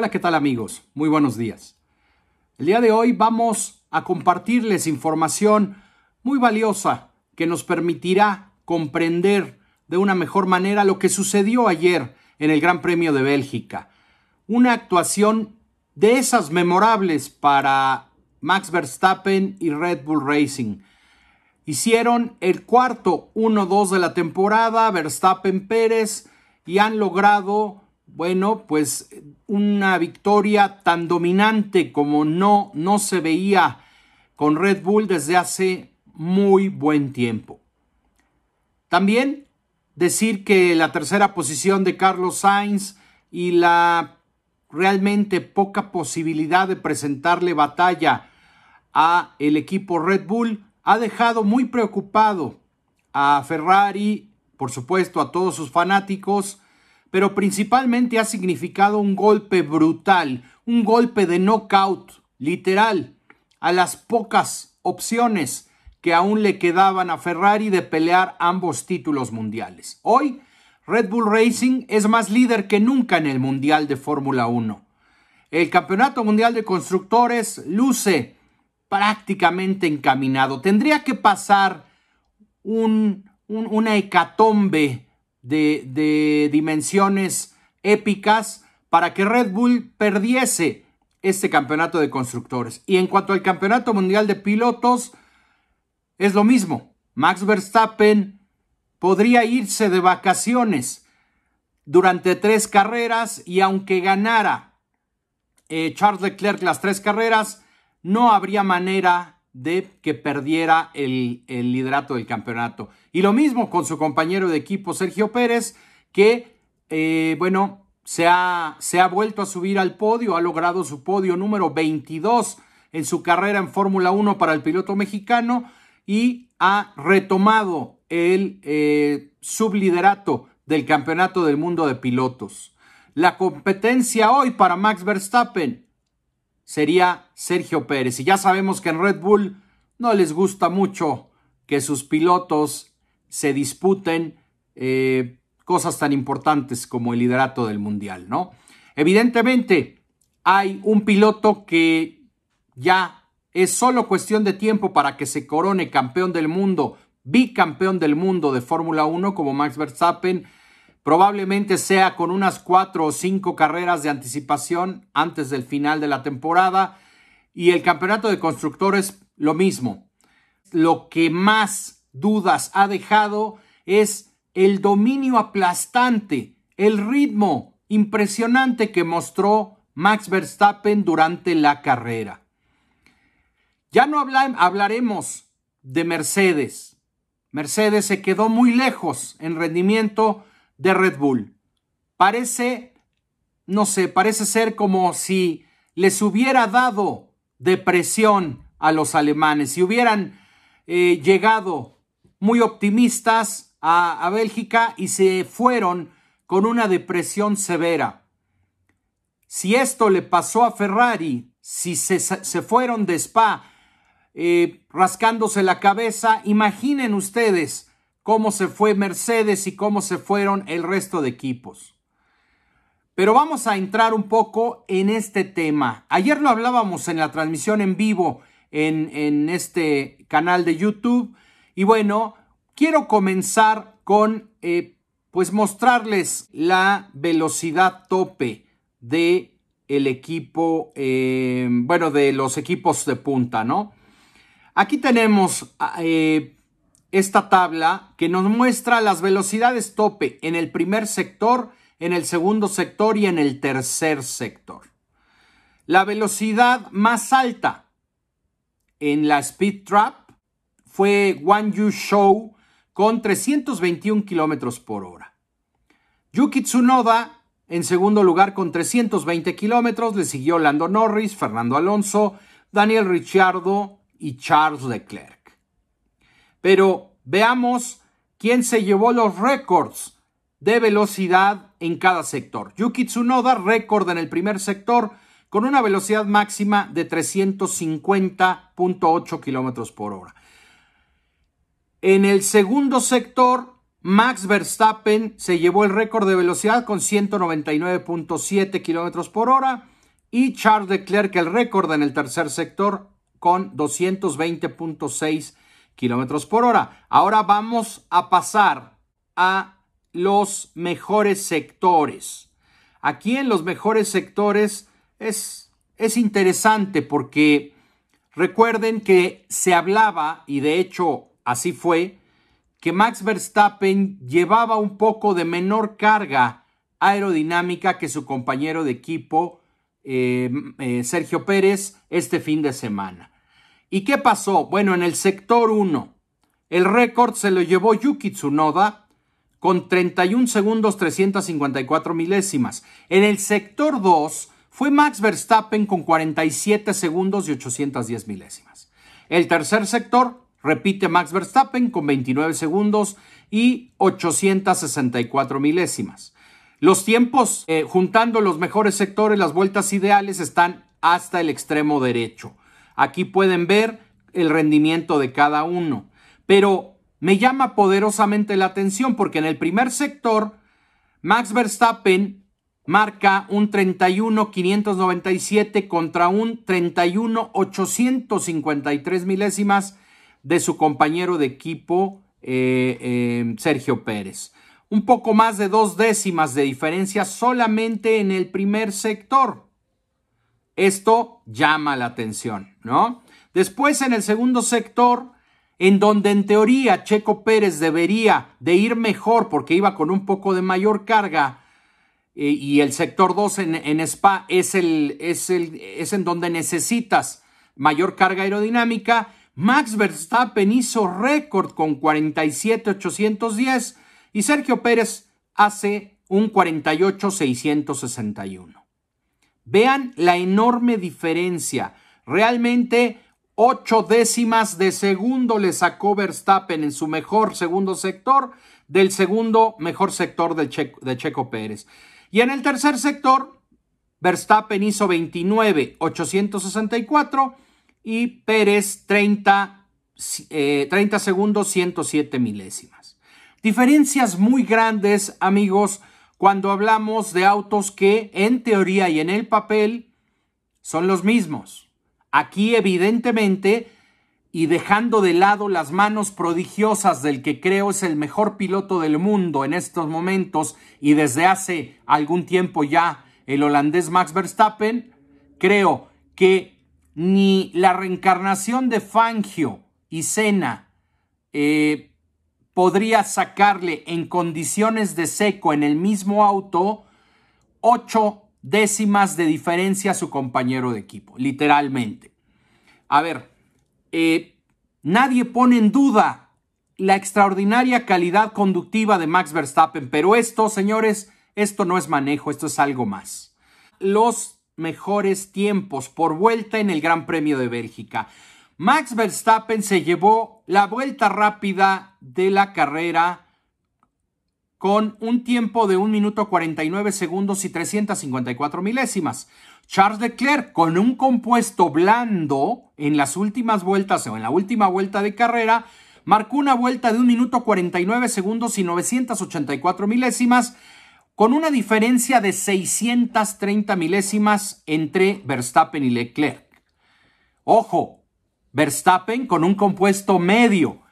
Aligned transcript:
Hola, 0.00 0.10
¿qué 0.10 0.18
tal 0.18 0.34
amigos? 0.34 0.82
Muy 0.94 1.10
buenos 1.10 1.36
días. 1.36 1.76
El 2.56 2.64
día 2.64 2.80
de 2.80 2.90
hoy 2.90 3.12
vamos 3.12 3.84
a 3.90 4.02
compartirles 4.02 4.86
información 4.86 5.76
muy 6.22 6.38
valiosa 6.38 7.10
que 7.36 7.46
nos 7.46 7.64
permitirá 7.64 8.52
comprender 8.64 9.58
de 9.88 9.98
una 9.98 10.14
mejor 10.14 10.46
manera 10.46 10.84
lo 10.84 10.98
que 10.98 11.10
sucedió 11.10 11.68
ayer 11.68 12.14
en 12.38 12.50
el 12.50 12.62
Gran 12.62 12.80
Premio 12.80 13.12
de 13.12 13.20
Bélgica. 13.20 13.90
Una 14.46 14.72
actuación 14.72 15.56
de 15.94 16.16
esas 16.16 16.50
memorables 16.50 17.28
para 17.28 18.06
Max 18.40 18.70
Verstappen 18.70 19.58
y 19.60 19.68
Red 19.68 20.02
Bull 20.02 20.26
Racing. 20.26 20.78
Hicieron 21.66 22.38
el 22.40 22.64
cuarto 22.64 23.30
1-2 23.34 23.90
de 23.90 23.98
la 23.98 24.14
temporada, 24.14 24.90
Verstappen 24.92 25.68
Pérez, 25.68 26.26
y 26.64 26.78
han 26.78 26.98
logrado 26.98 27.79
bueno, 28.14 28.66
pues 28.66 29.08
una 29.46 29.98
victoria 29.98 30.80
tan 30.82 31.08
dominante 31.08 31.92
como 31.92 32.24
no, 32.24 32.70
no 32.74 32.98
se 32.98 33.20
veía 33.20 33.78
con 34.36 34.56
Red 34.56 34.82
Bull 34.82 35.06
desde 35.06 35.36
hace 35.36 35.94
muy 36.14 36.68
buen 36.68 37.12
tiempo. 37.12 37.60
También 38.88 39.46
decir 39.94 40.44
que 40.44 40.74
la 40.74 40.92
tercera 40.92 41.34
posición 41.34 41.84
de 41.84 41.96
Carlos 41.96 42.38
Sainz 42.38 42.96
y 43.30 43.52
la 43.52 44.16
realmente 44.70 45.40
poca 45.40 45.92
posibilidad 45.92 46.68
de 46.68 46.76
presentarle 46.76 47.54
batalla 47.54 48.30
a 48.92 49.34
el 49.38 49.56
equipo 49.56 49.98
Red 49.98 50.26
Bull 50.26 50.64
ha 50.82 50.98
dejado 50.98 51.44
muy 51.44 51.66
preocupado 51.66 52.60
a 53.12 53.44
Ferrari, 53.46 54.30
por 54.56 54.70
supuesto 54.70 55.20
a 55.20 55.32
todos 55.32 55.54
sus 55.54 55.70
fanáticos, 55.70 56.60
pero 57.10 57.34
principalmente 57.34 58.18
ha 58.18 58.24
significado 58.24 58.98
un 58.98 59.16
golpe 59.16 59.62
brutal, 59.62 60.44
un 60.64 60.84
golpe 60.84 61.26
de 61.26 61.38
knockout, 61.38 62.22
literal, 62.38 63.16
a 63.60 63.72
las 63.72 63.96
pocas 63.96 64.78
opciones 64.82 65.68
que 66.00 66.14
aún 66.14 66.42
le 66.42 66.58
quedaban 66.58 67.10
a 67.10 67.18
Ferrari 67.18 67.68
de 67.68 67.82
pelear 67.82 68.36
ambos 68.38 68.86
títulos 68.86 69.32
mundiales. 69.32 70.00
Hoy, 70.02 70.40
Red 70.86 71.08
Bull 71.08 71.30
Racing 71.30 71.84
es 71.88 72.08
más 72.08 72.30
líder 72.30 72.66
que 72.66 72.80
nunca 72.80 73.18
en 73.18 73.26
el 73.26 73.38
Mundial 73.38 73.86
de 73.86 73.96
Fórmula 73.96 74.46
1. 74.46 74.82
El 75.50 75.68
Campeonato 75.68 76.24
Mundial 76.24 76.54
de 76.54 76.64
Constructores 76.64 77.64
luce 77.66 78.36
prácticamente 78.88 79.86
encaminado. 79.86 80.60
Tendría 80.60 81.04
que 81.04 81.14
pasar 81.14 81.84
un, 82.62 83.30
una 83.46 83.96
hecatombe 83.96 85.06
de, 85.42 86.48
dimensiones 86.52 87.56
épicas 87.82 88.64
para 88.88 89.14
que 89.14 89.24
Red 89.24 89.52
Bull 89.52 89.92
perdiese 89.96 90.84
este 91.22 91.50
campeonato 91.50 91.98
de 91.98 92.10
constructores. 92.10 92.82
Y 92.86 92.96
en 92.96 93.06
cuanto 93.06 93.32
al 93.32 93.42
campeonato 93.42 93.94
mundial 93.94 94.26
de 94.26 94.36
pilotos, 94.36 95.12
es 96.18 96.34
lo 96.34 96.44
mismo. 96.44 96.94
Max 97.14 97.44
Verstappen 97.44 98.40
podría 98.98 99.44
irse 99.44 99.90
de 99.90 100.00
vacaciones 100.00 101.06
durante 101.84 102.36
tres 102.36 102.68
carreras 102.68 103.42
y 103.46 103.60
aunque 103.60 104.00
ganara 104.00 104.74
eh, 105.68 105.94
Charles 105.94 106.20
Leclerc 106.20 106.62
las 106.62 106.80
tres 106.80 107.00
carreras, 107.00 107.62
no 108.02 108.32
habría 108.32 108.62
manera 108.62 109.39
de 109.52 109.90
que 110.02 110.14
perdiera 110.14 110.90
el, 110.94 111.44
liderato 111.46 112.14
del 112.14 112.26
campeonato. 112.26 112.88
Y 113.12 113.22
lo 113.22 113.32
mismo 113.32 113.70
con 113.70 113.84
su 113.84 113.98
compañero 113.98 114.48
de 114.48 114.56
equipo 114.56 114.94
Sergio 114.94 115.32
Pérez, 115.32 115.76
que, 116.12 116.56
eh, 116.88 117.36
bueno, 117.38 117.86
se 118.04 118.26
ha, 118.26 118.76
se 118.78 119.00
ha 119.00 119.08
vuelto 119.08 119.42
a 119.42 119.46
subir 119.46 119.78
al 119.78 119.96
podio, 119.96 120.36
ha 120.36 120.40
logrado 120.40 120.84
su 120.84 121.02
podio 121.04 121.36
número 121.36 121.72
22 121.72 122.58
en 122.92 123.04
su 123.04 123.22
carrera 123.22 123.58
en 123.58 123.68
Fórmula 123.68 124.10
1 124.10 124.38
para 124.38 124.52
el 124.52 124.62
piloto 124.62 124.96
mexicano 124.96 125.70
y 126.06 126.50
ha 126.58 126.92
retomado 126.96 128.00
el 128.08 128.60
eh, 128.62 129.32
subliderato 129.40 130.48
del 130.66 130.84
Campeonato 130.84 131.44
del 131.44 131.56
Mundo 131.56 131.86
de 131.86 131.94
Pilotos. 131.94 132.74
La 133.14 133.36
competencia 133.36 134.30
hoy 134.30 134.52
para 134.52 134.76
Max 134.76 135.04
Verstappen 135.04 135.86
sería 136.70 137.28
Sergio 137.34 137.88
Pérez. 137.88 138.20
Y 138.20 138.24
ya 138.24 138.36
sabemos 138.36 138.80
que 138.80 138.90
en 138.90 139.02
Red 139.02 139.18
Bull 139.18 139.60
no 139.98 140.14
les 140.14 140.32
gusta 140.32 140.68
mucho 140.68 141.28
que 141.66 141.80
sus 141.80 142.04
pilotos 142.04 142.94
se 143.28 143.52
disputen 143.52 144.36
eh, 144.76 145.40
cosas 145.64 145.98
tan 145.98 146.12
importantes 146.12 146.86
como 146.86 147.12
el 147.12 147.18
liderato 147.18 147.66
del 147.66 147.80
Mundial, 147.80 148.28
¿no? 148.28 148.52
Evidentemente, 148.94 150.04
hay 150.44 150.78
un 150.84 151.00
piloto 151.00 151.66
que 151.66 152.22
ya 152.76 153.24
es 153.52 153.72
solo 153.72 154.06
cuestión 154.06 154.44
de 154.44 154.52
tiempo 154.52 154.92
para 154.92 155.16
que 155.16 155.26
se 155.26 155.48
corone 155.48 155.90
campeón 155.90 156.32
del 156.32 156.46
mundo, 156.46 156.98
bicampeón 157.24 157.98
del 157.98 158.14
mundo 158.14 158.52
de 158.52 158.60
Fórmula 158.60 159.06
1 159.06 159.34
como 159.34 159.54
Max 159.54 159.76
Verstappen 159.76 160.44
Probablemente 161.02 161.78
sea 161.78 162.16
con 162.16 162.30
unas 162.30 162.58
cuatro 162.58 163.06
o 163.06 163.12
cinco 163.12 163.56
carreras 163.56 164.02
de 164.02 164.10
anticipación 164.10 165.08
antes 165.14 165.50
del 165.50 165.62
final 165.62 166.00
de 166.00 166.08
la 166.08 166.22
temporada. 166.22 166.98
Y 167.54 167.70
el 167.70 167.82
campeonato 167.82 168.28
de 168.28 168.38
constructores, 168.38 169.20
lo 169.36 169.54
mismo. 169.54 170.10
Lo 170.72 171.08
que 171.08 171.30
más 171.30 172.06
dudas 172.12 172.70
ha 172.74 172.86
dejado 172.86 173.56
es 173.86 174.36
el 174.54 174.80
dominio 174.80 175.38
aplastante, 175.38 176.56
el 176.76 176.98
ritmo 177.08 177.80
impresionante 177.88 178.92
que 178.92 179.04
mostró 179.04 179.76
Max 179.94 180.28
Verstappen 180.28 181.04
durante 181.04 181.54
la 181.54 181.82
carrera. 181.82 182.46
Ya 183.90 184.06
no 184.06 184.20
hablaremos 184.20 185.50
de 185.82 186.04
Mercedes. 186.04 186.98
Mercedes 187.50 188.06
se 188.06 188.22
quedó 188.22 188.48
muy 188.48 188.72
lejos 188.72 189.36
en 189.40 189.56
rendimiento 189.56 190.44
de 190.80 190.94
Red 190.94 191.18
Bull. 191.18 191.54
Parece, 192.16 192.94
no 193.66 193.86
sé, 193.86 194.08
parece 194.08 194.46
ser 194.46 194.74
como 194.74 195.12
si 195.12 195.64
les 195.94 196.22
hubiera 196.22 196.66
dado 196.66 197.28
depresión 197.58 198.64
a 198.78 198.90
los 198.92 199.14
alemanes, 199.14 199.72
si 199.72 199.82
hubieran 199.82 200.40
eh, 200.86 201.20
llegado 201.22 201.98
muy 202.38 202.60
optimistas 202.60 203.76
a, 203.82 204.28
Bélgica 204.32 204.94
y 204.96 205.08
se 205.08 205.44
fueron 205.44 206.10
con 206.46 206.64
una 206.64 206.88
depresión 206.88 207.56
severa. 207.56 208.24
Si 209.46 209.74
esto 209.74 210.08
le 210.08 210.22
pasó 210.22 210.64
a 210.64 210.72
Ferrari, 210.72 211.52
si 211.60 211.96
se, 211.96 212.18
se 212.20 212.62
fueron 212.62 213.04
de 213.04 213.14
Spa 213.16 213.70
eh, 214.32 214.86
rascándose 214.90 215.62
la 215.62 215.80
cabeza, 215.80 216.40
imaginen 216.44 217.12
ustedes 217.14 217.89
cómo 218.22 218.50
se 218.52 218.68
fue 218.68 218.94
Mercedes 218.94 219.66
y 219.66 219.76
cómo 219.76 220.02
se 220.02 220.18
fueron 220.18 220.64
el 220.66 220.82
resto 220.82 221.22
de 221.22 221.28
equipos. 221.28 221.96
Pero 223.14 223.34
vamos 223.34 223.66
a 223.66 223.76
entrar 223.76 224.14
un 224.14 224.24
poco 224.24 224.84
en 224.88 225.10
este 225.10 225.44
tema. 225.44 226.06
Ayer 226.08 226.40
lo 226.40 226.48
hablábamos 226.48 227.08
en 227.08 227.18
la 227.18 227.32
transmisión 227.32 227.80
en 227.80 227.96
vivo 227.96 228.40
en, 228.70 229.10
en 229.12 229.48
este 229.48 230.24
canal 230.28 230.64
de 230.64 230.76
YouTube. 230.76 231.34
Y 231.74 231.84
bueno, 231.84 232.34
quiero 232.74 233.08
comenzar 233.08 233.96
con 234.04 234.50
eh, 234.62 234.96
pues 235.30 235.52
mostrarles 235.52 236.48
la 236.52 237.10
velocidad 237.12 238.06
tope 238.08 238.66
de 239.00 239.58
el 239.88 240.06
equipo, 240.06 240.92
eh, 240.94 241.68
bueno, 241.70 242.10
de 242.10 242.32
los 242.32 242.56
equipos 242.58 243.04
de 243.06 243.16
punta, 243.16 243.64
¿no? 243.64 243.92
Aquí 244.74 244.98
tenemos 244.98 245.74
eh, 245.98 246.56
esta 247.12 247.48
tabla 247.48 248.14
que 248.16 248.28
nos 248.28 248.44
muestra 248.44 249.00
las 249.00 249.20
velocidades 249.20 249.94
tope 249.94 250.38
en 250.42 250.54
el 250.54 250.70
primer 250.70 251.06
sector, 251.06 251.72
en 251.98 252.12
el 252.12 252.24
segundo 252.24 252.68
sector 252.68 253.18
y 253.18 253.26
en 253.26 253.38
el 253.38 253.60
tercer 253.60 254.22
sector. 254.22 254.90
La 255.86 256.04
velocidad 256.04 256.90
más 256.90 257.32
alta 257.32 257.90
en 259.00 259.28
la 259.28 259.38
Speed 259.40 259.84
Trap 259.84 260.30
fue 260.86 261.42
Yu 261.72 261.90
Show 261.90 262.54
con 262.92 263.22
321 263.22 264.24
kilómetros 264.24 264.78
por 264.78 265.04
hora. 265.04 265.34
Yuki 266.32 266.62
Tsunoda 266.62 267.40
en 267.70 267.84
segundo 267.84 268.24
lugar 268.24 268.52
con 268.52 268.72
320 268.72 269.54
kilómetros, 269.54 270.16
le 270.16 270.24
siguió 270.24 270.58
Lando 270.58 270.88
Norris, 270.88 271.36
Fernando 271.36 271.76
Alonso, 271.76 272.36
Daniel 272.72 273.08
Ricciardo 273.08 274.00
y 274.18 274.38
Charles 274.38 274.82
Leclerc. 274.82 275.39
Pero 276.60 277.12
veamos 277.24 278.00
quién 278.38 278.64
se 278.64 278.82
llevó 278.84 279.12
los 279.12 279.38
récords 279.38 280.16
de 280.60 280.80
velocidad 280.80 281.74
en 281.80 281.98
cada 281.98 282.22
sector. 282.22 282.72
Yuki 282.76 283.06
Tsunoda, 283.06 283.56
récord 283.56 284.08
en 284.10 284.18
el 284.18 284.28
primer 284.28 284.60
sector, 284.60 285.10
con 285.48 285.64
una 285.64 285.82
velocidad 285.82 286.26
máxima 286.26 286.88
de 286.92 287.08
350.8 287.08 289.40
kilómetros 289.40 289.90
por 289.92 290.12
hora. 290.12 290.34
En 292.02 292.24
el 292.24 292.42
segundo 292.42 293.00
sector, 293.00 293.74
Max 294.02 294.46
Verstappen 294.46 295.34
se 295.36 295.58
llevó 295.58 295.84
el 295.84 295.90
récord 295.90 296.26
de 296.26 296.34
velocidad 296.34 296.84
con 296.84 297.00
199.7 297.00 298.80
kilómetros 298.80 299.28
por 299.28 299.50
hora. 299.50 299.88
y 300.30 300.54
Charles 300.54 300.88
Leclerc 300.88 301.34
el 301.34 301.52
récord 301.52 301.92
en 301.92 302.04
el 302.04 302.14
tercer 302.14 302.50
sector 302.50 303.08
con 303.40 303.76
220.6 303.76 305.56
kilómetros 306.00 306.46
por 306.46 306.64
hora. 306.64 307.04
Ahora 307.10 307.42
vamos 307.42 308.06
a 308.08 308.30
pasar 308.30 308.96
a 309.36 309.76
los 310.14 310.72
mejores 310.74 311.42
sectores. 311.42 312.48
Aquí 313.02 313.36
en 313.36 313.50
los 313.50 313.64
mejores 313.64 314.08
sectores 314.08 314.88
es, 315.18 315.70
es 315.98 316.16
interesante 316.16 317.02
porque 317.02 317.74
recuerden 318.32 319.02
que 319.02 319.44
se 319.50 319.74
hablaba, 319.74 320.42
y 320.46 320.60
de 320.60 320.80
hecho 320.80 321.26
así 321.44 321.72
fue, 321.72 322.18
que 322.80 322.92
Max 322.92 323.22
Verstappen 323.22 324.18
llevaba 324.20 324.76
un 324.76 324.96
poco 324.96 325.34
de 325.34 325.44
menor 325.44 325.98
carga 325.98 326.64
aerodinámica 326.98 327.98
que 327.98 328.08
su 328.08 328.24
compañero 328.24 328.84
de 328.84 328.92
equipo 328.92 329.60
eh, 330.02 330.50
eh, 330.78 331.04
Sergio 331.04 331.44
Pérez 331.44 331.98
este 332.08 332.40
fin 332.40 332.62
de 332.62 332.72
semana. 332.72 333.29
¿Y 333.90 334.02
qué 334.02 334.18
pasó? 334.18 334.66
Bueno, 334.66 334.94
en 334.94 335.02
el 335.02 335.16
sector 335.16 335.72
1, 335.72 336.14
el 336.70 336.84
récord 336.84 337.34
se 337.34 337.50
lo 337.50 337.60
llevó 337.60 337.92
Yuki 337.94 338.30
Tsunoda 338.30 339.08
con 339.58 339.88
31 339.88 340.46
segundos 340.46 340.96
354 340.96 342.14
milésimas. 342.14 342.84
En 343.08 343.24
el 343.24 343.38
sector 343.38 344.00
2 344.00 344.48
fue 344.70 344.92
Max 344.92 345.20
Verstappen 345.20 345.86
con 345.86 346.04
47 346.04 346.94
segundos 346.94 347.48
y 347.48 347.52
810 347.52 348.28
milésimas. 348.28 348.92
El 349.28 349.48
tercer 349.48 349.86
sector 349.88 350.46
repite 350.62 351.08
Max 351.08 351.32
Verstappen 351.32 351.90
con 351.90 352.06
29 352.06 352.54
segundos 352.54 353.16
y 353.50 353.92
864 353.98 355.58
milésimas. 355.58 356.32
Los 356.78 357.04
tiempos, 357.04 357.64
eh, 357.66 357.84
juntando 357.86 358.40
los 358.40 358.58
mejores 358.58 358.94
sectores, 358.94 359.38
las 359.38 359.52
vueltas 359.52 359.92
ideales, 359.92 360.38
están 360.38 360.84
hasta 361.00 361.40
el 361.40 361.50
extremo 361.50 362.00
derecho. 362.00 362.54
Aquí 362.96 363.24
pueden 363.24 363.66
ver 363.66 364.00
el 364.32 364.50
rendimiento 364.50 365.18
de 365.18 365.32
cada 365.32 365.64
uno. 365.64 366.08
Pero 366.46 366.94
me 367.18 367.38
llama 367.38 367.74
poderosamente 367.74 368.56
la 368.56 368.66
atención 368.66 369.16
porque 369.16 369.38
en 369.38 369.44
el 369.44 369.58
primer 369.58 369.90
sector, 369.90 370.60
Max 371.22 371.52
Verstappen 371.52 372.46
marca 372.86 373.46
un 373.50 373.70
31.597 373.70 375.86
contra 375.86 376.28
un 376.28 376.64
31.853 376.64 379.26
milésimas 379.26 379.98
de 380.42 380.60
su 380.60 380.76
compañero 380.76 381.38
de 381.38 381.46
equipo 381.46 382.20
eh, 382.42 382.98
eh, 383.00 383.54
Sergio 383.58 384.04
Pérez. 384.04 384.52
Un 384.88 385.04
poco 385.04 385.34
más 385.34 385.58
de 385.58 385.68
dos 385.68 385.96
décimas 385.96 386.54
de 386.54 386.62
diferencia 386.62 387.24
solamente 387.24 388.18
en 388.18 388.32
el 388.32 388.48
primer 388.48 388.92
sector. 388.92 389.68
Esto 390.74 391.42
llama 391.46 391.96
la 391.96 392.06
atención, 392.06 392.69
¿no? 392.82 393.22
Después 393.54 394.02
en 394.02 394.12
el 394.12 394.22
segundo 394.22 394.62
sector, 394.62 395.32
en 395.78 395.98
donde 395.98 396.30
en 396.30 396.46
teoría 396.46 397.04
Checo 397.04 397.42
Pérez 397.42 397.80
debería 397.80 398.54
de 398.60 398.74
ir 398.74 398.96
mejor 398.96 399.48
porque 399.48 399.74
iba 399.74 399.94
con 399.94 400.10
un 400.10 400.26
poco 400.26 400.54
de 400.54 400.62
mayor 400.62 401.04
carga 401.04 401.60
eh, 402.34 402.48
y 402.48 402.80
el 402.80 402.92
sector 402.92 403.34
2 403.34 403.58
en, 403.60 403.74
en 403.74 404.00
Spa 404.00 404.44
es, 404.48 404.74
el, 404.74 405.16
es, 405.20 405.50
el, 405.50 405.80
es 405.80 406.12
en 406.12 406.24
donde 406.24 406.50
necesitas 406.50 407.42
mayor 407.76 408.14
carga 408.14 408.42
aerodinámica, 408.42 409.32
Max 409.54 409.96
Verstappen 409.96 410.70
hizo 410.70 411.08
récord 411.08 411.72
con 411.72 411.94
47,810 411.96 413.96
y 414.32 414.42
Sergio 414.42 414.82
Pérez 414.82 415.30
hace 415.54 416.18
un 416.28 416.50
48,661. 416.50 418.86
Vean 419.64 420.12
la 420.16 420.36
enorme 420.36 420.98
diferencia. 420.98 421.94
Realmente 422.26 423.20
Ocho 423.62 424.02
décimas 424.04 424.78
de 424.78 424.90
segundo 424.90 425.58
le 425.58 425.74
sacó 425.74 426.14
Verstappen 426.14 426.82
en 426.82 426.92
su 426.92 427.06
mejor 427.06 427.54
segundo 427.54 427.94
sector 427.94 428.52
del 428.88 429.12
segundo 429.12 429.76
mejor 429.78 430.12
sector 430.12 430.54
de 430.54 431.16
Checo 431.18 431.50
Pérez. 431.50 431.86
Y 432.30 432.40
en 432.40 432.48
el 432.48 432.62
tercer 432.62 432.98
sector, 432.98 433.60
Verstappen 434.18 434.82
hizo 434.82 435.06
29, 435.06 435.96
864 435.98 437.54
y 438.02 438.28
Pérez 438.28 439.04
30, 439.04 439.86
30 440.16 441.16
eh, 441.16 441.20
segundos, 441.20 441.68
107 441.68 442.38
milésimas. 442.38 443.18
Diferencias 443.62 444.38
muy 444.38 444.62
grandes, 444.62 445.36
amigos, 445.38 446.00
cuando 446.38 446.70
hablamos 446.70 447.34
de 447.34 447.44
autos 447.44 447.90
que 447.90 448.30
en 448.32 448.62
teoría 448.62 449.10
y 449.10 449.20
en 449.20 449.28
el 449.28 449.46
papel 449.46 450.14
son 450.80 451.06
los 451.06 451.24
mismos. 451.24 451.89
Aquí 452.32 452.76
evidentemente, 452.76 453.90
y 454.52 454.66
dejando 454.66 455.20
de 455.20 455.34
lado 455.34 455.68
las 455.68 455.92
manos 455.92 456.30
prodigiosas 456.30 457.22
del 457.22 457.42
que 457.42 457.60
creo 457.60 457.90
es 457.90 458.02
el 458.02 458.16
mejor 458.16 458.56
piloto 458.56 459.00
del 459.00 459.18
mundo 459.18 459.64
en 459.64 459.74
estos 459.74 460.08
momentos 460.08 460.76
y 461.00 461.14
desde 461.14 461.46
hace 461.46 461.98
algún 462.06 462.46
tiempo 462.46 462.84
ya 462.84 463.24
el 463.46 463.62
holandés 463.62 464.10
Max 464.10 464.32
Verstappen, 464.32 465.12
creo 465.58 466.08
que 466.34 466.76
ni 467.14 467.70
la 467.74 467.92
reencarnación 467.92 468.88
de 468.88 469.00
Fangio 469.00 469.80
y 470.08 470.22
Senna 470.24 470.88
eh, 471.52 472.10
podría 472.74 473.24
sacarle 473.24 474.04
en 474.06 474.26
condiciones 474.26 475.16
de 475.16 475.26
seco 475.26 475.72
en 475.72 475.82
el 475.82 475.96
mismo 475.96 476.44
auto 476.44 477.04
ocho 477.80 478.49
décimas 478.62 479.36
de 479.36 479.46
diferencia 479.46 480.12
a 480.12 480.14
su 480.14 480.30
compañero 480.30 480.92
de 480.92 481.00
equipo, 481.00 481.34
literalmente. 481.36 482.32
A 483.08 483.22
ver, 483.22 483.50
eh, 484.12 484.56
nadie 485.02 485.44
pone 485.44 485.78
en 485.78 485.92
duda 485.92 486.50
la 486.96 487.16
extraordinaria 487.16 488.04
calidad 488.04 488.52
conductiva 488.52 489.18
de 489.18 489.26
Max 489.26 489.52
Verstappen, 489.52 490.10
pero 490.10 490.36
esto, 490.36 490.68
señores, 490.68 491.32
esto 491.54 491.84
no 491.84 491.96
es 491.96 492.08
manejo, 492.08 492.50
esto 492.50 492.66
es 492.66 492.78
algo 492.78 493.06
más. 493.06 493.56
Los 493.98 494.60
mejores 494.76 495.52
tiempos 495.52 496.08
por 496.08 496.36
vuelta 496.36 496.78
en 496.78 496.90
el 496.90 497.00
Gran 497.00 497.26
Premio 497.26 497.58
de 497.58 497.68
Bélgica. 497.68 498.28
Max 498.76 499.14
Verstappen 499.14 499.82
se 499.82 500.02
llevó 500.02 500.62
la 500.66 500.86
vuelta 500.86 501.28
rápida 501.28 502.16
de 502.20 502.50
la 502.50 502.72
carrera 502.72 503.49
con 504.80 505.18
un 505.20 505.44
tiempo 505.44 505.86
de 505.86 505.98
1 505.98 506.10
minuto 506.10 506.48
49 506.48 507.12
segundos 507.12 507.66
y 507.66 507.68
354 507.68 508.80
milésimas. 508.80 509.46
Charles 509.86 510.20
Leclerc 510.20 510.72
con 510.72 510.96
un 510.96 511.16
compuesto 511.16 511.90
blando 511.90 512.84
en 512.96 513.18
las 513.18 513.36
últimas 513.36 513.84
vueltas 513.84 514.26
o 514.26 514.38
en 514.38 514.42
la 514.42 514.48
última 514.48 514.88
vuelta 514.88 515.20
de 515.20 515.34
carrera 515.34 515.84
marcó 516.24 516.56
una 516.56 516.72
vuelta 516.72 517.12
de 517.12 517.18
1 517.18 517.26
minuto 517.26 517.62
49 517.62 518.30
segundos 518.30 518.78
y 518.78 518.84
984 518.84 520.06
milésimas 520.06 520.78
con 521.34 521.52
una 521.52 521.70
diferencia 521.70 522.40
de 522.40 522.54
630 522.54 523.96
milésimas 523.96 524.82
entre 524.86 525.42
Verstappen 525.44 526.04
y 526.04 526.08
Leclerc. 526.08 526.64
Ojo, 527.64 528.22
Verstappen 528.72 529.46
con 529.46 529.62
un 529.62 529.74
compuesto 529.74 530.38
medio, 530.38 531.02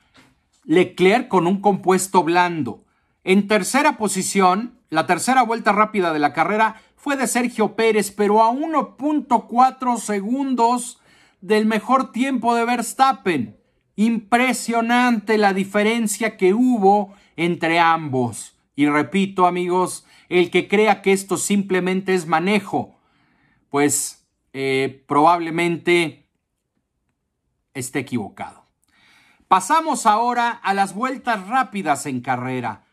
Leclerc 0.64 1.28
con 1.28 1.46
un 1.46 1.60
compuesto 1.60 2.22
blando. 2.22 2.87
En 3.28 3.46
tercera 3.46 3.98
posición, 3.98 4.80
la 4.88 5.06
tercera 5.06 5.42
vuelta 5.42 5.72
rápida 5.72 6.14
de 6.14 6.18
la 6.18 6.32
carrera 6.32 6.80
fue 6.96 7.14
de 7.14 7.26
Sergio 7.26 7.76
Pérez, 7.76 8.10
pero 8.10 8.42
a 8.42 8.50
1.4 8.50 9.98
segundos 9.98 10.98
del 11.42 11.66
mejor 11.66 12.10
tiempo 12.10 12.54
de 12.54 12.64
Verstappen. 12.64 13.58
Impresionante 13.96 15.36
la 15.36 15.52
diferencia 15.52 16.38
que 16.38 16.54
hubo 16.54 17.12
entre 17.36 17.78
ambos. 17.78 18.56
Y 18.74 18.86
repito, 18.86 19.46
amigos, 19.46 20.06
el 20.30 20.50
que 20.50 20.66
crea 20.66 21.02
que 21.02 21.12
esto 21.12 21.36
simplemente 21.36 22.14
es 22.14 22.26
manejo, 22.26 22.98
pues 23.68 24.26
eh, 24.54 25.04
probablemente 25.06 26.30
esté 27.74 27.98
equivocado. 27.98 28.64
Pasamos 29.48 30.06
ahora 30.06 30.48
a 30.50 30.72
las 30.72 30.94
vueltas 30.94 31.46
rápidas 31.46 32.06
en 32.06 32.22
carrera 32.22 32.87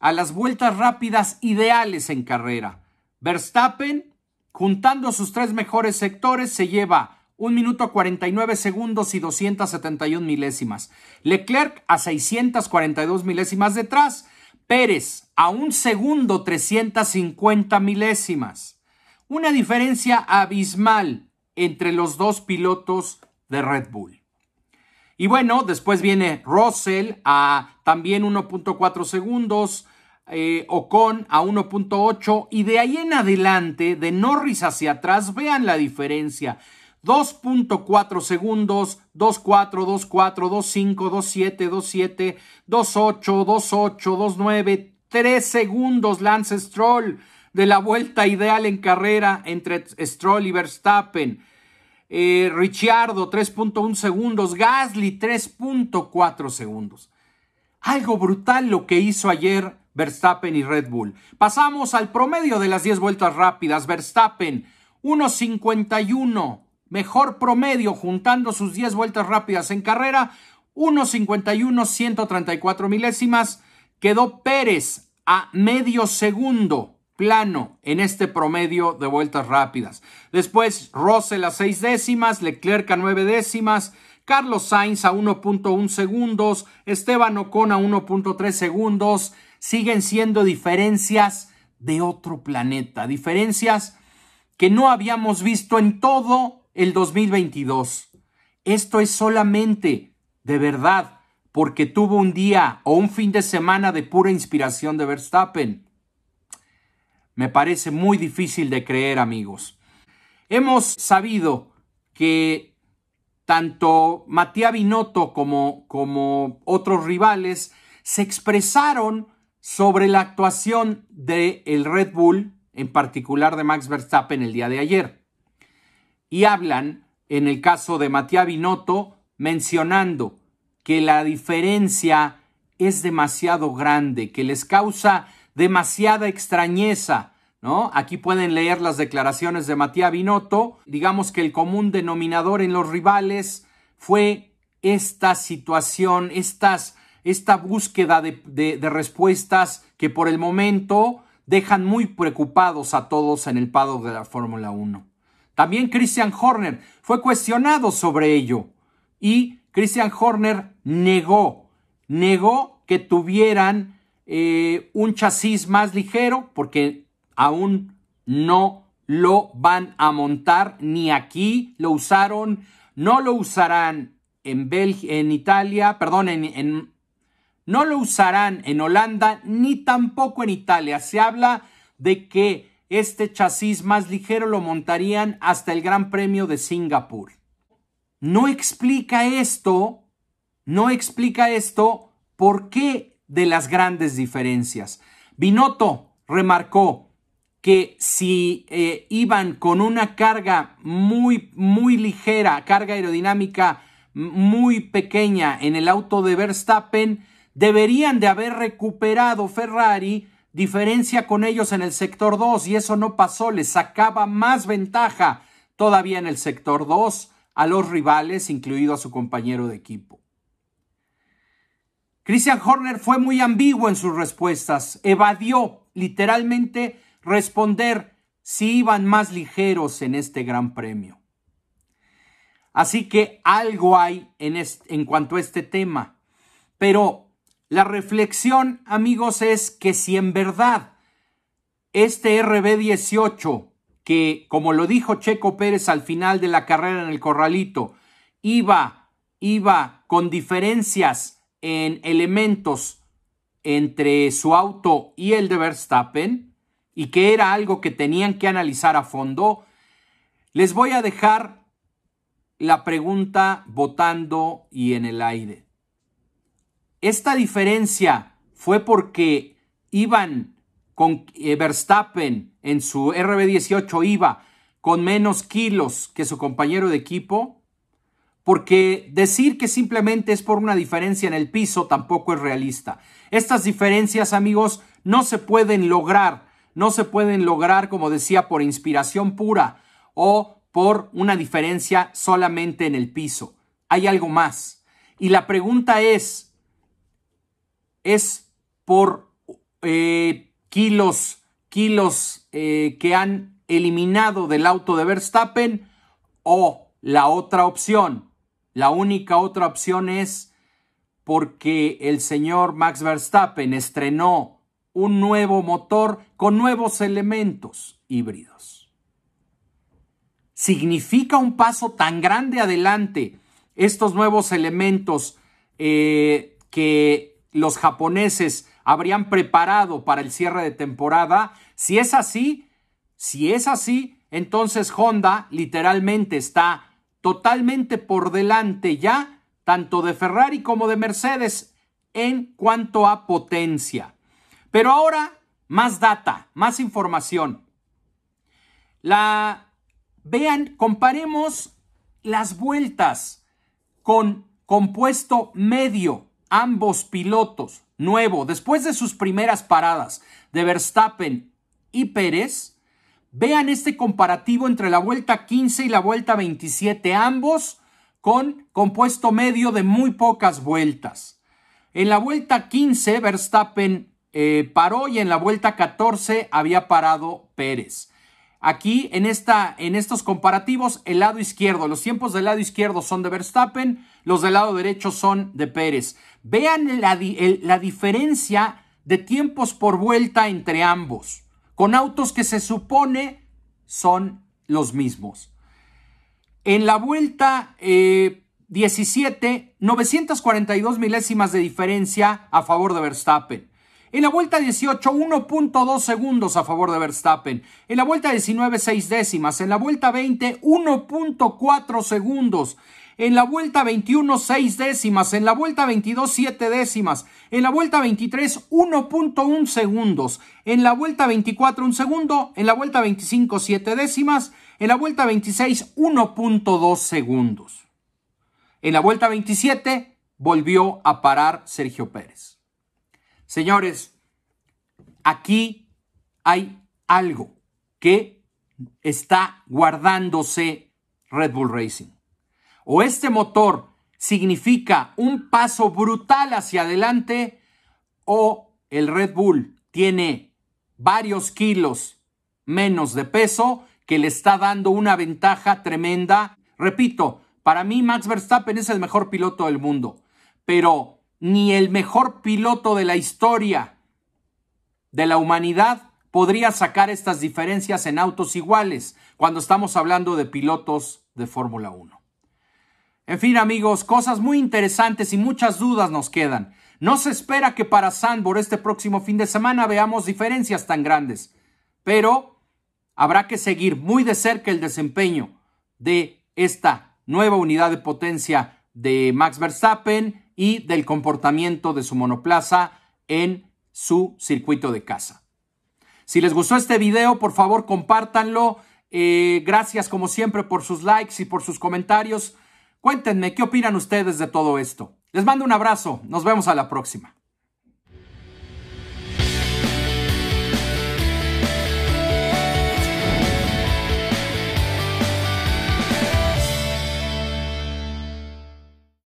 a 0.00 0.12
las 0.12 0.32
vueltas 0.32 0.76
rápidas 0.76 1.38
ideales 1.40 2.10
en 2.10 2.22
carrera. 2.22 2.80
Verstappen, 3.20 4.14
juntando 4.52 5.12
sus 5.12 5.32
tres 5.32 5.52
mejores 5.52 5.96
sectores, 5.96 6.52
se 6.52 6.68
lleva 6.68 7.18
1 7.36 7.54
minuto 7.54 7.92
49 7.92 8.56
segundos 8.56 9.14
y 9.14 9.20
271 9.20 10.26
milésimas. 10.26 10.90
Leclerc 11.22 11.84
a 11.86 11.98
642 11.98 13.24
milésimas 13.24 13.74
detrás. 13.74 14.26
Pérez 14.66 15.30
a 15.36 15.48
un 15.48 15.72
segundo 15.72 16.42
350 16.42 17.80
milésimas. 17.80 18.80
Una 19.28 19.52
diferencia 19.52 20.18
abismal 20.18 21.28
entre 21.54 21.92
los 21.92 22.16
dos 22.16 22.40
pilotos 22.40 23.20
de 23.48 23.62
Red 23.62 23.90
Bull. 23.90 24.17
Y 25.20 25.26
bueno, 25.26 25.64
después 25.64 26.00
viene 26.00 26.42
Russell 26.46 27.14
a 27.24 27.74
también 27.82 28.22
1.4 28.22 29.04
segundos, 29.04 29.84
eh, 30.28 30.64
Ocon 30.68 31.26
a 31.28 31.42
1.8 31.42 32.46
y 32.52 32.62
de 32.62 32.78
ahí 32.78 32.98
en 32.98 33.12
adelante, 33.12 33.96
de 33.96 34.12
Norris 34.12 34.62
hacia 34.62 34.92
atrás, 34.92 35.34
vean 35.34 35.66
la 35.66 35.76
diferencia. 35.76 36.58
2.4 37.02 38.20
segundos, 38.20 39.00
2.4, 39.16 39.70
2.4, 39.86 40.34
2.5, 40.50 40.94
2.7, 40.94 41.68
2.7, 41.68 42.36
2.8, 42.68 43.44
2.8, 43.44 44.36
2.9, 44.36 44.92
3 45.08 45.44
segundos 45.44 46.20
Lance 46.20 46.60
Stroll 46.60 47.18
de 47.52 47.66
la 47.66 47.78
vuelta 47.78 48.28
ideal 48.28 48.66
en 48.66 48.78
carrera 48.78 49.42
entre 49.44 49.84
Stroll 50.06 50.46
y 50.46 50.52
Verstappen. 50.52 51.42
Eh, 52.08 52.50
Ricciardo 52.54 53.30
3.1 53.30 53.94
segundos, 53.94 54.54
Gasly 54.54 55.18
3.4 55.18 56.50
segundos. 56.50 57.10
Algo 57.80 58.18
brutal 58.18 58.68
lo 58.68 58.86
que 58.86 58.98
hizo 58.98 59.28
ayer 59.28 59.76
Verstappen 59.94 60.56
y 60.56 60.62
Red 60.62 60.88
Bull. 60.88 61.14
Pasamos 61.38 61.94
al 61.94 62.10
promedio 62.12 62.58
de 62.58 62.68
las 62.68 62.82
10 62.82 62.98
vueltas 62.98 63.34
rápidas. 63.34 63.86
Verstappen 63.86 64.66
1.51 65.02 66.68
Mejor 66.88 67.38
promedio 67.38 67.94
juntando 67.94 68.52
sus 68.52 68.72
10 68.72 68.94
vueltas 68.94 69.26
rápidas 69.26 69.70
en 69.70 69.82
carrera, 69.82 70.32
1.51, 70.74 71.84
134 71.84 72.88
milésimas. 72.88 73.62
Quedó 74.00 74.42
Pérez 74.42 75.10
a 75.26 75.50
medio 75.52 76.06
segundo 76.06 76.97
plano 77.18 77.80
en 77.82 77.98
este 77.98 78.28
promedio 78.28 78.92
de 78.92 79.08
vueltas 79.08 79.48
rápidas. 79.48 80.04
Después 80.30 80.90
Russell 80.92 81.42
a 81.42 81.50
6 81.50 81.80
décimas, 81.80 82.42
Leclerc 82.42 82.88
a 82.92 82.96
9 82.96 83.24
décimas, 83.24 83.92
Carlos 84.24 84.62
Sainz 84.62 85.04
a 85.04 85.12
1.1 85.12 85.88
segundos, 85.88 86.66
Esteban 86.86 87.36
Ocon 87.36 87.72
a 87.72 87.78
1.3 87.78 88.52
segundos. 88.52 89.34
Siguen 89.58 90.00
siendo 90.00 90.44
diferencias 90.44 91.52
de 91.80 92.00
otro 92.00 92.44
planeta, 92.44 93.08
diferencias 93.08 93.98
que 94.56 94.70
no 94.70 94.88
habíamos 94.88 95.42
visto 95.42 95.80
en 95.80 95.98
todo 95.98 96.68
el 96.74 96.92
2022. 96.92 98.10
Esto 98.64 99.00
es 99.00 99.10
solamente, 99.10 100.14
de 100.44 100.58
verdad, 100.58 101.18
porque 101.50 101.86
tuvo 101.86 102.14
un 102.14 102.32
día 102.32 102.80
o 102.84 102.94
un 102.94 103.10
fin 103.10 103.32
de 103.32 103.42
semana 103.42 103.90
de 103.90 104.04
pura 104.04 104.30
inspiración 104.30 104.96
de 104.98 105.06
Verstappen. 105.06 105.87
Me 107.38 107.48
parece 107.48 107.92
muy 107.92 108.18
difícil 108.18 108.68
de 108.68 108.82
creer, 108.82 109.20
amigos. 109.20 109.78
Hemos 110.48 110.86
sabido 110.86 111.70
que 112.12 112.74
tanto 113.44 114.24
Matías 114.26 114.72
Binotto 114.72 115.32
como, 115.32 115.86
como 115.86 116.58
otros 116.64 117.04
rivales 117.04 117.72
se 118.02 118.22
expresaron 118.22 119.28
sobre 119.60 120.08
la 120.08 120.18
actuación 120.18 121.06
del 121.10 121.62
el 121.64 121.84
Red 121.84 122.12
Bull, 122.12 122.54
en 122.72 122.90
particular 122.90 123.54
de 123.54 123.62
Max 123.62 123.86
Verstappen 123.86 124.42
el 124.42 124.52
día 124.52 124.68
de 124.68 124.80
ayer 124.80 125.24
y 126.30 126.42
hablan, 126.42 127.06
en 127.28 127.46
el 127.46 127.60
caso 127.60 127.98
de 127.98 128.08
Matías 128.08 128.46
Binotto, 128.46 129.16
mencionando 129.36 130.40
que 130.82 131.00
la 131.00 131.22
diferencia 131.22 132.40
es 132.78 133.02
demasiado 133.02 133.74
grande, 133.74 134.32
que 134.32 134.42
les 134.42 134.64
causa 134.64 135.28
demasiada 135.58 136.28
extrañeza, 136.28 137.32
¿no? 137.60 137.90
Aquí 137.92 138.16
pueden 138.16 138.54
leer 138.54 138.80
las 138.80 138.96
declaraciones 138.96 139.66
de 139.66 139.74
Matías 139.74 140.12
Binotto. 140.12 140.78
Digamos 140.86 141.32
que 141.32 141.40
el 141.40 141.50
común 141.50 141.90
denominador 141.90 142.62
en 142.62 142.72
los 142.72 142.88
rivales 142.88 143.66
fue 143.96 144.54
esta 144.82 145.34
situación, 145.34 146.30
estas, 146.32 146.96
esta 147.24 147.56
búsqueda 147.56 148.22
de, 148.22 148.78
respuestas 148.80 149.84
que 149.96 150.08
por 150.08 150.28
el 150.28 150.38
momento 150.38 151.24
dejan 151.46 151.84
muy 151.84 152.06
preocupados 152.06 152.94
a 152.94 153.08
todos 153.08 153.48
en 153.48 153.58
el 153.58 153.68
paddock 153.68 154.04
de 154.04 154.12
la 154.12 154.24
Fórmula 154.24 154.70
1. 154.70 155.04
También 155.56 155.88
Christian 155.88 156.32
Horner 156.40 156.80
fue 157.02 157.20
cuestionado 157.20 157.90
sobre 157.90 158.32
ello 158.32 158.68
y 159.18 159.58
Christian 159.72 160.12
Horner 160.16 160.70
negó, 160.84 161.68
negó 162.06 162.80
que 162.86 163.00
tuvieran 163.00 163.97
eh, 164.30 164.90
un 164.92 165.14
chasis 165.14 165.68
más 165.68 165.94
ligero 165.94 166.50
porque 166.52 167.06
aún 167.34 167.96
no 168.26 168.92
lo 169.06 169.50
van 169.54 169.94
a 169.96 170.12
montar 170.12 170.76
ni 170.80 171.10
aquí 171.10 171.74
lo 171.78 171.92
usaron, 171.92 172.66
no 172.94 173.22
lo 173.22 173.32
usarán 173.32 174.18
en, 174.44 174.68
en 174.70 175.32
Italia, 175.32 175.98
perdón, 175.98 176.28
en, 176.28 176.92
no 177.64 177.86
lo 177.86 177.96
usarán 177.96 178.60
en 178.66 178.82
Holanda 178.82 179.40
ni 179.44 179.76
tampoco 179.76 180.42
en 180.42 180.50
Italia. 180.50 181.00
Se 181.00 181.20
habla 181.20 181.62
de 181.96 182.28
que 182.28 182.70
este 182.90 183.32
chasis 183.32 183.82
más 183.82 184.10
ligero 184.10 184.46
lo 184.46 184.60
montarían 184.60 185.38
hasta 185.40 185.72
el 185.72 185.80
Gran 185.80 186.10
Premio 186.10 186.46
de 186.46 186.58
Singapur. 186.58 187.32
No 188.20 188.46
explica 188.46 189.26
esto, 189.26 190.04
no 190.66 190.90
explica 190.90 191.48
esto 191.48 192.12
por 192.36 192.68
qué 192.68 193.17
de 193.28 193.46
las 193.46 193.68
grandes 193.68 194.16
diferencias. 194.16 195.00
Binotto 195.36 196.10
remarcó 196.26 197.08
que 197.60 197.96
si 197.98 198.66
eh, 198.68 199.06
iban 199.10 199.54
con 199.54 199.80
una 199.80 200.16
carga 200.16 200.76
muy, 200.82 201.50
muy 201.54 201.96
ligera, 201.96 202.64
carga 202.64 202.94
aerodinámica 202.94 203.82
muy 204.14 204.80
pequeña 204.80 205.58
en 205.60 205.76
el 205.76 205.88
auto 205.88 206.22
de 206.22 206.34
Verstappen, 206.34 207.24
deberían 207.54 208.20
de 208.20 208.28
haber 208.28 208.54
recuperado 208.54 209.48
Ferrari 209.48 210.28
diferencia 210.52 211.26
con 211.26 211.44
ellos 211.44 211.72
en 211.72 211.82
el 211.82 211.92
sector 211.92 212.38
2 212.38 212.66
y 212.68 212.76
eso 212.76 212.96
no 212.96 213.16
pasó, 213.16 213.50
les 213.50 213.68
sacaba 213.68 214.26
más 214.26 214.66
ventaja 214.66 215.42
todavía 215.76 216.18
en 216.18 216.26
el 216.26 216.36
sector 216.36 216.86
2 216.86 217.30
a 217.54 217.66
los 217.66 217.88
rivales, 217.88 218.50
incluido 218.50 218.94
a 218.94 218.98
su 218.98 219.10
compañero 219.10 219.68
de 219.68 219.76
equipo. 219.76 220.20
Christian 222.28 222.60
Horner 222.62 222.98
fue 222.98 223.16
muy 223.16 223.40
ambiguo 223.40 223.88
en 223.88 223.96
sus 223.96 224.14
respuestas, 224.14 225.00
evadió 225.02 225.86
literalmente 225.94 227.00
responder 227.22 228.18
si 228.42 228.80
iban 228.80 229.06
más 229.06 229.32
ligeros 229.32 230.02
en 230.02 230.14
este 230.14 230.42
gran 230.42 230.74
premio. 230.74 231.18
Así 232.74 233.08
que 233.08 233.40
algo 233.44 233.98
hay 233.98 234.28
en, 234.38 234.62
en 234.88 235.06
cuanto 235.06 235.36
a 235.36 235.40
este 235.40 235.62
tema, 235.62 236.20
pero 236.76 237.30
la 237.70 237.84
reflexión, 237.84 238.82
amigos, 238.84 239.40
es 239.40 239.70
que 239.70 239.94
si 239.94 240.18
en 240.18 240.34
verdad 240.34 240.98
este 241.94 242.44
RB18, 242.44 243.70
que 244.04 244.44
como 244.50 244.74
lo 244.74 244.86
dijo 244.86 245.14
Checo 245.14 245.56
Pérez 245.56 245.88
al 245.88 246.02
final 246.02 246.42
de 246.42 246.48
la 246.48 246.66
carrera 246.66 247.04
en 247.04 247.08
el 247.08 247.20
corralito, 247.20 247.94
iba, 248.42 249.12
iba 249.40 250.04
con 250.08 250.28
diferencias 250.28 251.37
en 251.62 252.00
elementos 252.04 253.02
entre 253.62 254.30
su 254.30 254.54
auto 254.54 255.12
y 255.16 255.32
el 255.32 255.48
de 255.48 255.56
Verstappen, 255.56 256.54
y 256.94 257.08
que 257.08 257.32
era 257.34 257.52
algo 257.52 257.80
que 257.80 257.90
tenían 257.90 258.38
que 258.38 258.48
analizar 258.48 258.96
a 258.96 259.04
fondo, 259.04 259.64
les 260.52 260.72
voy 260.72 260.90
a 260.90 261.02
dejar 261.02 261.64
la 262.58 262.82
pregunta 262.82 263.64
votando 263.66 264.66
y 264.70 264.94
en 264.94 265.04
el 265.04 265.22
aire. 265.22 265.64
Esta 267.00 267.36
diferencia 267.36 268.34
fue 268.54 268.80
porque 268.80 269.56
iban 269.90 270.56
con 270.94 271.26
eh, 271.34 271.54
Verstappen 271.54 272.56
en 272.62 272.80
su 272.80 273.12
RB18 273.12 274.04
iba 274.04 274.44
con 274.80 275.04
menos 275.04 275.44
kilos 275.44 276.08
que 276.08 276.24
su 276.24 276.38
compañero 276.38 276.88
de 276.88 276.96
equipo, 276.96 277.57
porque 278.48 279.10
decir 279.12 279.58
que 279.58 279.68
simplemente 279.68 280.32
es 280.32 280.42
por 280.42 280.56
una 280.56 280.74
diferencia 280.74 281.26
en 281.26 281.34
el 281.34 281.50
piso 281.50 281.86
tampoco 281.86 282.32
es 282.32 282.40
realista. 282.40 282.98
Estas 283.30 283.64
diferencias, 283.64 284.32
amigos, 284.32 284.80
no 285.04 285.22
se 285.22 285.36
pueden 285.36 285.90
lograr, 285.90 286.48
no 286.74 286.90
se 286.90 287.04
pueden 287.04 287.44
lograr, 287.44 287.90
como 287.90 288.08
decía, 288.08 288.48
por 288.48 288.62
inspiración 288.62 289.36
pura 289.36 289.82
o 290.14 290.62
por 290.72 291.10
una 291.12 291.36
diferencia 291.36 292.08
solamente 292.14 292.86
en 292.86 292.94
el 292.94 293.12
piso. 293.12 293.54
Hay 293.90 294.06
algo 294.06 294.30
más. 294.30 294.82
Y 295.18 295.28
la 295.28 295.46
pregunta 295.46 296.00
es, 296.00 296.54
es 298.02 298.50
por 298.86 299.30
eh, 299.82 300.54
kilos, 300.70 301.42
kilos 301.68 302.48
eh, 302.52 302.96
que 302.98 303.14
han 303.14 303.60
eliminado 303.68 304.46
del 304.46 304.64
auto 304.64 304.96
de 304.96 305.04
Verstappen 305.04 305.86
o 306.44 306.88
la 307.02 307.26
otra 307.26 307.66
opción, 307.66 308.27
la 308.72 308.90
única 308.90 309.36
otra 309.36 309.66
opción 309.66 310.08
es 310.08 310.54
porque 311.24 311.98
el 312.00 312.20
señor 312.20 312.74
Max 312.74 313.02
Verstappen 313.02 313.74
estrenó 313.74 314.60
un 314.92 315.20
nuevo 315.20 315.62
motor 315.62 316.20
con 316.36 316.58
nuevos 316.58 317.00
elementos 317.00 318.00
híbridos. 318.08 318.92
¿Significa 320.54 321.36
un 321.36 321.56
paso 321.56 321.92
tan 321.92 322.20
grande 322.20 322.60
adelante 322.60 323.38
estos 323.76 324.14
nuevos 324.14 324.50
elementos 324.52 325.38
eh, 325.78 326.58
que 326.70 327.38
los 327.52 327.78
japoneses 327.78 328.68
habrían 328.84 329.28
preparado 329.28 330.04
para 330.04 330.20
el 330.20 330.32
cierre 330.32 330.62
de 330.62 330.70
temporada. 330.70 331.52
Si 331.74 331.98
es 331.98 332.14
así, 332.14 332.68
si 333.16 333.52
es 333.52 333.68
así, 333.68 334.18
entonces 334.30 334.92
Honda 334.96 335.46
literalmente 335.50 336.36
está 336.36 336.87
totalmente 337.28 337.98
por 337.98 338.32
delante 338.32 338.96
ya, 338.96 339.42
tanto 339.64 340.00
de 340.00 340.14
Ferrari 340.14 340.62
como 340.62 340.88
de 340.88 340.96
Mercedes, 340.96 341.74
en 342.14 342.54
cuanto 342.56 343.06
a 343.06 343.26
potencia. 343.26 344.14
Pero 344.70 344.92
ahora, 344.92 345.38
más 345.66 346.00
data, 346.00 346.48
más 346.54 346.80
información. 346.80 347.66
La 349.02 349.74
vean, 350.24 350.74
comparemos 350.78 351.76
las 352.22 352.56
vueltas 352.56 353.44
con 354.02 354.46
compuesto 354.64 355.50
medio, 355.52 356.30
ambos 356.48 357.04
pilotos, 357.04 357.82
nuevo, 357.98 358.46
después 358.46 358.84
de 358.84 358.94
sus 358.94 359.12
primeras 359.14 359.62
paradas 359.62 360.22
de 360.52 360.64
Verstappen 360.64 361.52
y 361.92 362.06
Pérez, 362.06 362.77
vean 363.30 363.68
este 363.68 363.96
comparativo 363.96 364.66
entre 364.66 364.90
la 364.90 364.98
vuelta 364.98 365.46
15 365.46 365.84
y 365.84 365.88
la 365.88 366.00
vuelta 366.00 366.36
27, 366.36 367.14
ambos 367.14 367.80
con 368.20 368.68
compuesto 368.72 369.32
medio 369.32 369.72
de 369.72 369.82
muy 369.82 370.12
pocas 370.12 370.62
vueltas. 370.62 371.40
En 371.94 372.08
la 372.08 372.18
vuelta 372.18 372.68
15, 372.68 373.20
Verstappen 373.20 374.14
eh, 374.32 374.70
paró 374.74 375.08
y 375.08 375.18
en 375.18 375.28
la 375.28 375.36
vuelta 375.36 375.76
14 375.76 376.48
había 376.50 376.88
parado 376.88 377.50
Pérez. 377.54 378.10
Aquí 378.60 379.08
en, 379.12 379.24
esta, 379.24 379.74
en 379.78 379.94
estos 379.94 380.22
comparativos, 380.22 381.00
el 381.04 381.20
lado 381.20 381.38
izquierdo, 381.38 381.86
los 381.86 382.02
tiempos 382.02 382.32
del 382.32 382.44
lado 382.44 382.58
izquierdo 382.58 383.02
son 383.02 383.22
de 383.22 383.28
Verstappen, 383.28 384.04
los 384.24 384.42
del 384.42 384.54
lado 384.54 384.74
derecho 384.74 385.12
son 385.12 385.52
de 385.54 385.68
Pérez. 385.68 386.16
Vean 386.42 387.00
la, 387.00 387.18
la 387.62 387.78
diferencia 387.78 388.84
de 389.04 389.18
tiempos 389.18 389.74
por 389.74 389.96
vuelta 389.96 390.48
entre 390.48 390.82
ambos, 390.82 391.44
con 391.78 391.94
autos 391.94 392.32
que 392.32 392.42
se 392.42 392.58
supone 392.58 393.46
son 393.86 394.42
los 394.66 394.94
mismos. 394.94 395.52
En 396.64 396.86
la 396.86 396.96
vuelta 396.96 397.76
17, 397.78 399.46
eh, 399.46 399.76
942 399.78 400.98
milésimas 400.98 401.52
de 401.52 401.60
diferencia 401.60 402.48
a 402.50 402.64
favor 402.64 402.94
de 402.94 403.00
Verstappen. 403.00 403.70
En 404.10 404.22
la 404.22 404.28
vuelta 404.28 404.58
18, 404.58 405.12
1.2 405.12 406.00
segundos 406.00 406.56
a 406.56 406.64
favor 406.64 406.90
de 406.90 406.98
Verstappen. 406.98 407.62
En 407.86 407.96
la 407.96 408.02
vuelta 408.02 408.32
19, 408.32 408.80
6 408.80 409.08
décimas. 409.08 409.60
En 409.60 409.68
la 409.68 409.76
vuelta 409.76 410.10
20, 410.10 410.60
1.4 410.60 412.02
segundos. 412.02 412.76
En 413.18 413.34
la 413.34 413.42
vuelta 413.42 413.82
21, 413.82 414.38
6 414.38 414.78
décimas. 414.78 415.34
En 415.34 415.44
la 415.44 415.52
vuelta 415.52 415.86
22, 415.86 416.30
7 416.30 416.70
décimas. 416.70 417.26
En 417.50 417.64
la 417.64 417.70
vuelta 417.70 418.00
23, 418.00 418.70
1.1 418.70 419.66
segundos. 419.66 420.40
En 420.64 420.84
la 420.84 420.92
vuelta 420.92 421.26
24, 421.26 421.84
1 421.84 421.94
segundo. 421.94 422.52
En 422.54 422.66
la 422.66 422.74
vuelta 422.74 423.00
25, 423.00 423.58
7 423.58 423.96
décimas. 423.96 424.52
En 424.78 424.86
la 424.86 424.94
vuelta 424.94 425.26
26, 425.26 425.96
1.2 425.96 426.96
segundos. 426.96 427.88
En 428.82 428.92
la 428.92 429.00
vuelta 429.00 429.28
27, 429.28 430.16
volvió 430.36 431.00
a 431.02 431.20
parar 431.20 431.62
Sergio 431.64 432.10
Pérez. 432.12 432.60
Señores, 433.46 434.14
aquí 435.24 435.90
hay 436.44 436.80
algo 437.08 437.50
que 437.98 438.44
está 439.02 439.64
guardándose 439.66 440.92
Red 441.32 441.52
Bull 441.52 441.72
Racing. 441.72 442.17
O 442.90 443.02
este 443.02 443.28
motor 443.28 443.90
significa 444.16 445.12
un 445.16 445.50
paso 445.50 445.90
brutal 445.90 446.54
hacia 446.54 446.82
adelante 446.82 447.60
o 448.24 448.70
el 448.88 449.08
Red 449.08 449.34
Bull 449.34 449.78
tiene 449.90 450.54
varios 450.96 451.50
kilos 451.50 452.22
menos 452.64 453.12
de 453.12 453.26
peso 453.26 453.84
que 454.06 454.18
le 454.18 454.28
está 454.28 454.56
dando 454.56 454.88
una 454.88 455.16
ventaja 455.16 455.82
tremenda. 455.82 456.56
Repito, 456.78 457.42
para 457.62 457.84
mí 457.84 458.02
Max 458.02 458.26
Verstappen 458.26 458.78
es 458.78 458.88
el 458.88 459.00
mejor 459.00 459.28
piloto 459.28 459.66
del 459.66 459.78
mundo, 459.78 460.22
pero 460.64 461.18
ni 461.40 461.74
el 461.74 461.90
mejor 461.90 462.40
piloto 462.40 462.94
de 462.94 463.04
la 463.04 463.16
historia 463.16 463.98
de 465.12 465.26
la 465.26 465.36
humanidad 465.36 466.08
podría 466.30 466.70
sacar 466.70 467.10
estas 467.10 467.40
diferencias 467.40 468.06
en 468.06 468.18
autos 468.18 468.56
iguales 468.56 469.14
cuando 469.36 469.60
estamos 469.60 469.94
hablando 469.94 470.36
de 470.36 470.46
pilotos 470.46 471.26
de 471.34 471.46
Fórmula 471.46 471.90
1. 471.90 472.17
En 473.28 473.38
fin, 473.38 473.58
amigos, 473.58 474.04
cosas 474.04 474.40
muy 474.40 474.58
interesantes 474.58 475.34
y 475.34 475.36
muchas 475.36 475.78
dudas 475.78 476.10
nos 476.10 476.30
quedan. 476.30 476.72
No 476.98 477.18
se 477.18 477.28
espera 477.28 477.74
que 477.74 477.84
para 477.84 478.10
Sandbor 478.10 478.56
este 478.56 478.78
próximo 478.78 479.20
fin 479.20 479.36
de 479.36 479.46
semana 479.46 479.86
veamos 479.86 480.24
diferencias 480.24 480.86
tan 480.86 481.02
grandes, 481.02 481.54
pero 482.04 482.58
habrá 483.14 483.46
que 483.46 483.58
seguir 483.58 483.96
muy 483.96 484.24
de 484.24 484.34
cerca 484.34 484.70
el 484.70 484.80
desempeño 484.80 485.60
de 485.98 486.42
esta 486.56 487.18
nueva 487.26 487.56
unidad 487.56 487.90
de 487.90 487.98
potencia 487.98 488.82
de 488.94 489.32
Max 489.34 489.58
Verstappen 489.58 490.50
y 490.56 490.86
del 490.86 491.04
comportamiento 491.04 491.92
de 491.92 492.04
su 492.04 492.14
monoplaza 492.14 492.92
en 493.28 493.70
su 493.92 494.36
circuito 494.40 494.90
de 494.90 495.04
casa. 495.04 495.42
Si 496.24 496.40
les 496.40 496.54
gustó 496.54 496.76
este 496.76 496.96
video, 496.96 497.38
por 497.38 497.52
favor 497.52 497.84
compártanlo. 497.84 498.78
Eh, 499.10 499.62
gracias 499.66 500.08
como 500.08 500.28
siempre 500.28 500.64
por 500.64 500.82
sus 500.82 501.02
likes 501.02 501.34
y 501.42 501.44
por 501.44 501.62
sus 501.62 501.78
comentarios. 501.78 502.56
Cuéntenme 503.08 503.54
qué 503.54 503.62
opinan 503.62 503.96
ustedes 503.96 504.38
de 504.38 504.48
todo 504.48 504.78
esto. 504.78 505.14
Les 505.32 505.42
mando 505.42 505.64
un 505.64 505.72
abrazo. 505.72 506.20
Nos 506.24 506.44
vemos 506.44 506.68
a 506.68 506.74
la 506.74 506.90
próxima. 506.90 507.37